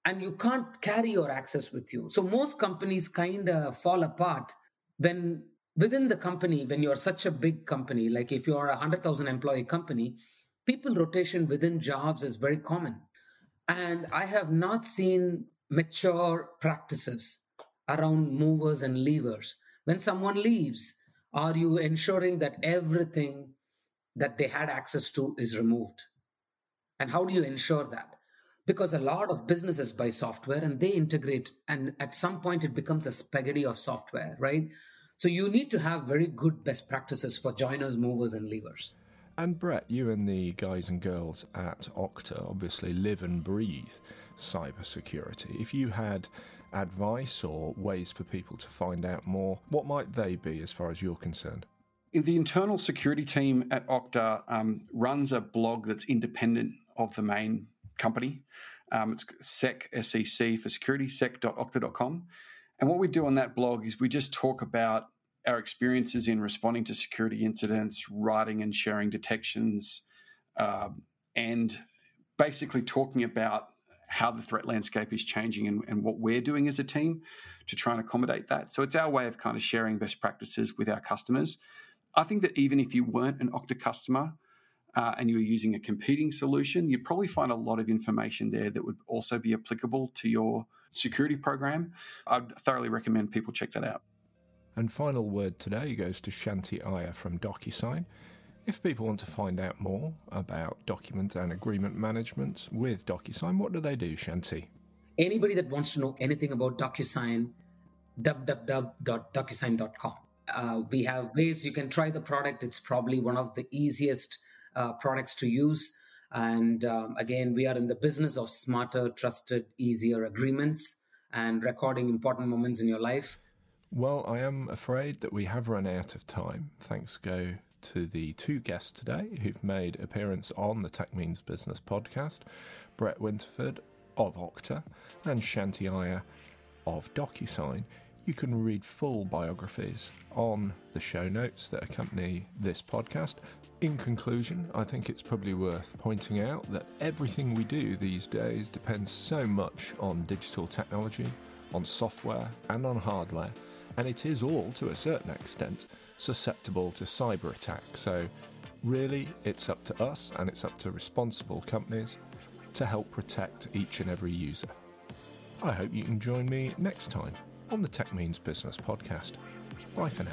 and 0.04 0.20
you 0.20 0.32
can't 0.32 0.80
carry 0.80 1.10
your 1.10 1.30
access 1.30 1.72
with 1.72 1.92
you. 1.92 2.08
So 2.10 2.22
most 2.22 2.58
companies 2.58 3.08
kind 3.08 3.48
of 3.48 3.76
fall 3.76 4.02
apart 4.02 4.52
when 4.98 5.42
within 5.76 6.08
the 6.08 6.16
company, 6.16 6.66
when 6.66 6.82
you're 6.82 6.96
such 6.96 7.26
a 7.26 7.30
big 7.30 7.66
company, 7.66 8.08
like 8.08 8.32
if 8.32 8.46
you're 8.46 8.68
a 8.68 8.76
100,000 8.76 9.26
employee 9.26 9.64
company, 9.64 10.16
people 10.66 10.94
rotation 10.94 11.46
within 11.46 11.80
jobs 11.80 12.22
is 12.22 12.36
very 12.36 12.58
common. 12.58 13.00
And 13.68 14.06
I 14.12 14.26
have 14.26 14.50
not 14.50 14.86
seen 14.86 15.46
mature 15.70 16.50
practices 16.60 17.40
around 17.88 18.32
movers 18.32 18.82
and 18.82 18.96
leavers. 18.96 19.54
When 19.84 19.98
someone 19.98 20.40
leaves, 20.40 20.96
are 21.32 21.56
you 21.56 21.78
ensuring 21.78 22.38
that 22.38 22.56
everything 22.62 23.48
that 24.16 24.38
they 24.38 24.46
had 24.46 24.70
access 24.70 25.10
to 25.12 25.34
is 25.38 25.58
removed? 25.58 26.00
And 27.00 27.10
how 27.10 27.24
do 27.24 27.34
you 27.34 27.42
ensure 27.42 27.84
that? 27.90 28.16
Because 28.66 28.94
a 28.94 28.98
lot 28.98 29.30
of 29.30 29.46
businesses 29.46 29.92
buy 29.92 30.08
software 30.08 30.58
and 30.58 30.80
they 30.80 30.88
integrate 30.88 31.50
and 31.68 31.92
at 32.00 32.14
some 32.14 32.40
point 32.40 32.64
it 32.64 32.74
becomes 32.74 33.06
a 33.06 33.12
spaghetti 33.12 33.64
of 33.66 33.78
software 33.78 34.36
right? 34.38 34.68
So 35.16 35.28
you 35.28 35.48
need 35.48 35.70
to 35.70 35.78
have 35.78 36.04
very 36.04 36.26
good 36.26 36.64
best 36.64 36.88
practices 36.88 37.38
for 37.38 37.52
joiners 37.52 37.96
movers 37.96 38.34
and 38.34 38.50
leavers 38.50 38.94
and 39.36 39.58
brett 39.58 39.84
you 39.88 40.10
and 40.10 40.28
the 40.28 40.52
guys 40.52 40.88
and 40.88 41.00
girls 41.00 41.44
at 41.54 41.88
okta 41.96 42.48
obviously 42.48 42.92
live 42.92 43.22
and 43.22 43.42
breathe 43.42 43.92
cybersecurity. 44.38 45.60
If 45.60 45.74
you 45.74 45.88
had 45.88 46.28
advice 46.72 47.44
or 47.44 47.74
ways 47.76 48.10
for 48.10 48.24
people 48.24 48.56
to 48.56 48.68
find 48.68 49.04
out 49.04 49.26
more 49.26 49.60
what 49.68 49.86
might 49.86 50.12
they 50.12 50.36
be 50.36 50.60
as 50.62 50.72
far 50.72 50.90
as 50.90 51.00
you're 51.00 51.14
concerned? 51.14 51.66
The 52.12 52.36
internal 52.36 52.78
security 52.78 53.24
team 53.24 53.66
at 53.70 53.86
Okta 53.88 54.42
um, 54.46 54.82
runs 54.92 55.32
a 55.32 55.40
blog 55.40 55.86
that's 55.86 56.04
independent 56.04 56.74
of 56.96 57.14
the 57.16 57.22
main 57.22 57.66
company. 57.98 58.42
Um, 58.92 59.12
it's 59.12 59.24
sec, 59.40 59.88
S-E-C 59.92 60.56
for 60.56 60.68
security, 60.68 61.08
sec.okta.com. 61.08 62.24
And 62.80 62.90
what 62.90 62.98
we 62.98 63.08
do 63.08 63.26
on 63.26 63.34
that 63.36 63.54
blog 63.54 63.86
is 63.86 64.00
we 64.00 64.08
just 64.08 64.32
talk 64.32 64.62
about 64.62 65.06
our 65.46 65.58
experiences 65.58 66.28
in 66.28 66.40
responding 66.40 66.84
to 66.84 66.94
security 66.94 67.44
incidents, 67.44 68.06
writing 68.10 68.62
and 68.62 68.74
sharing 68.74 69.10
detections, 69.10 70.02
um, 70.58 71.02
and 71.36 71.78
basically 72.38 72.82
talking 72.82 73.22
about 73.24 73.68
how 74.08 74.30
the 74.30 74.42
threat 74.42 74.66
landscape 74.66 75.12
is 75.12 75.24
changing 75.24 75.66
and, 75.66 75.82
and, 75.88 76.04
what 76.04 76.18
we're 76.18 76.40
doing 76.40 76.68
as 76.68 76.78
a 76.78 76.84
team 76.84 77.22
to 77.66 77.74
try 77.74 77.92
and 77.92 78.00
accommodate 78.00 78.46
that. 78.48 78.72
So 78.72 78.82
it's 78.82 78.94
our 78.94 79.10
way 79.10 79.26
of 79.26 79.38
kind 79.38 79.56
of 79.56 79.62
sharing 79.62 79.98
best 79.98 80.20
practices 80.20 80.76
with 80.78 80.88
our 80.88 81.00
customers. 81.00 81.58
I 82.14 82.22
think 82.22 82.42
that 82.42 82.56
even 82.56 82.78
if 82.78 82.94
you 82.94 83.04
weren't 83.04 83.40
an 83.40 83.50
Okta 83.50 83.80
customer, 83.80 84.34
uh, 84.96 85.14
and 85.18 85.28
you're 85.28 85.40
using 85.40 85.74
a 85.74 85.78
competing 85.78 86.30
solution, 86.30 86.88
you'd 86.88 87.04
probably 87.04 87.26
find 87.26 87.50
a 87.50 87.54
lot 87.54 87.78
of 87.78 87.88
information 87.88 88.50
there 88.50 88.70
that 88.70 88.84
would 88.84 88.96
also 89.06 89.38
be 89.38 89.52
applicable 89.52 90.12
to 90.14 90.28
your 90.28 90.66
security 90.90 91.36
program. 91.36 91.92
I'd 92.26 92.56
thoroughly 92.60 92.88
recommend 92.88 93.32
people 93.32 93.52
check 93.52 93.72
that 93.72 93.84
out. 93.84 94.02
And 94.76 94.92
final 94.92 95.28
word 95.28 95.58
today 95.58 95.94
goes 95.94 96.20
to 96.22 96.30
Shanthi 96.30 96.84
Iyer 96.86 97.12
from 97.12 97.38
DocuSign. 97.38 98.04
If 98.66 98.82
people 98.82 99.06
want 99.06 99.20
to 99.20 99.26
find 99.26 99.60
out 99.60 99.78
more 99.80 100.12
about 100.32 100.78
document 100.86 101.36
and 101.36 101.52
agreement 101.52 101.94
management 101.96 102.68
with 102.72 103.06
DocuSign, 103.06 103.58
what 103.58 103.72
do 103.72 103.80
they 103.80 103.94
do, 103.94 104.16
Shanthi? 104.16 104.66
Anybody 105.18 105.54
that 105.54 105.68
wants 105.68 105.92
to 105.94 106.00
know 106.00 106.16
anything 106.18 106.50
about 106.52 106.78
DocuSign, 106.78 107.50
www.docusign.com. 108.20 110.14
Uh, 110.46 110.82
we 110.90 111.04
have 111.04 111.30
ways 111.36 111.64
you 111.64 111.72
can 111.72 111.88
try 111.88 112.10
the 112.10 112.20
product. 112.20 112.64
It's 112.64 112.80
probably 112.80 113.20
one 113.20 113.36
of 113.36 113.54
the 113.54 113.66
easiest 113.70 114.38
products 115.00 115.34
to 115.36 115.46
use. 115.46 115.92
And 116.32 116.84
um, 116.84 117.14
again, 117.18 117.54
we 117.54 117.66
are 117.66 117.76
in 117.76 117.86
the 117.86 117.94
business 117.94 118.36
of 118.36 118.50
smarter, 118.50 119.08
trusted, 119.10 119.66
easier 119.78 120.24
agreements 120.24 120.96
and 121.32 121.62
recording 121.62 122.08
important 122.08 122.48
moments 122.48 122.80
in 122.80 122.88
your 122.88 123.00
life. 123.00 123.38
Well, 123.92 124.24
I 124.26 124.40
am 124.40 124.68
afraid 124.70 125.20
that 125.20 125.32
we 125.32 125.44
have 125.44 125.68
run 125.68 125.86
out 125.86 126.14
of 126.14 126.26
time. 126.26 126.70
Thanks 126.80 127.16
go 127.16 127.54
to 127.82 128.06
the 128.06 128.32
two 128.32 128.58
guests 128.58 128.90
today 128.90 129.38
who've 129.42 129.62
made 129.62 130.00
appearance 130.00 130.50
on 130.56 130.82
the 130.82 130.88
Tech 130.88 131.14
Means 131.14 131.40
Business 131.42 131.80
podcast 131.80 132.40
Brett 132.96 133.20
Winterford 133.20 133.78
of 134.16 134.34
Okta 134.36 134.82
and 135.24 135.40
Shanthi 135.40 135.92
Iyer 135.92 136.22
of 136.86 137.12
DocuSign. 137.14 137.84
You 138.26 138.34
can 138.34 138.64
read 138.64 138.84
full 138.84 139.24
biographies 139.24 140.10
on 140.34 140.72
the 140.92 141.00
show 141.00 141.28
notes 141.28 141.68
that 141.68 141.84
accompany 141.84 142.48
this 142.58 142.80
podcast. 142.80 143.36
In 143.84 143.98
conclusion, 143.98 144.70
I 144.74 144.82
think 144.82 145.10
it's 145.10 145.20
probably 145.20 145.52
worth 145.52 145.90
pointing 145.98 146.40
out 146.40 146.64
that 146.72 146.86
everything 147.02 147.52
we 147.52 147.64
do 147.64 147.98
these 147.98 148.26
days 148.26 148.70
depends 148.70 149.12
so 149.12 149.46
much 149.46 149.92
on 150.00 150.22
digital 150.22 150.66
technology, 150.66 151.26
on 151.74 151.84
software, 151.84 152.48
and 152.70 152.86
on 152.86 152.96
hardware, 152.96 153.50
and 153.98 154.08
it 154.08 154.24
is 154.24 154.42
all, 154.42 154.72
to 154.76 154.88
a 154.88 154.94
certain 154.94 155.28
extent, 155.32 155.84
susceptible 156.16 156.92
to 156.92 157.04
cyber 157.04 157.54
attack. 157.54 157.82
So, 157.92 158.26
really, 158.82 159.28
it's 159.44 159.68
up 159.68 159.84
to 159.84 160.02
us 160.02 160.32
and 160.38 160.48
it's 160.48 160.64
up 160.64 160.78
to 160.78 160.90
responsible 160.90 161.62
companies 161.66 162.16
to 162.72 162.86
help 162.86 163.10
protect 163.10 163.68
each 163.74 164.00
and 164.00 164.08
every 164.08 164.32
user. 164.32 164.68
I 165.62 165.72
hope 165.72 165.92
you 165.92 166.04
can 166.04 166.18
join 166.18 166.46
me 166.46 166.72
next 166.78 167.10
time 167.10 167.34
on 167.70 167.82
the 167.82 167.88
Tech 167.88 168.14
Means 168.14 168.38
Business 168.38 168.78
podcast. 168.78 169.32
Bye 169.94 170.08
for 170.08 170.24
now. 170.24 170.30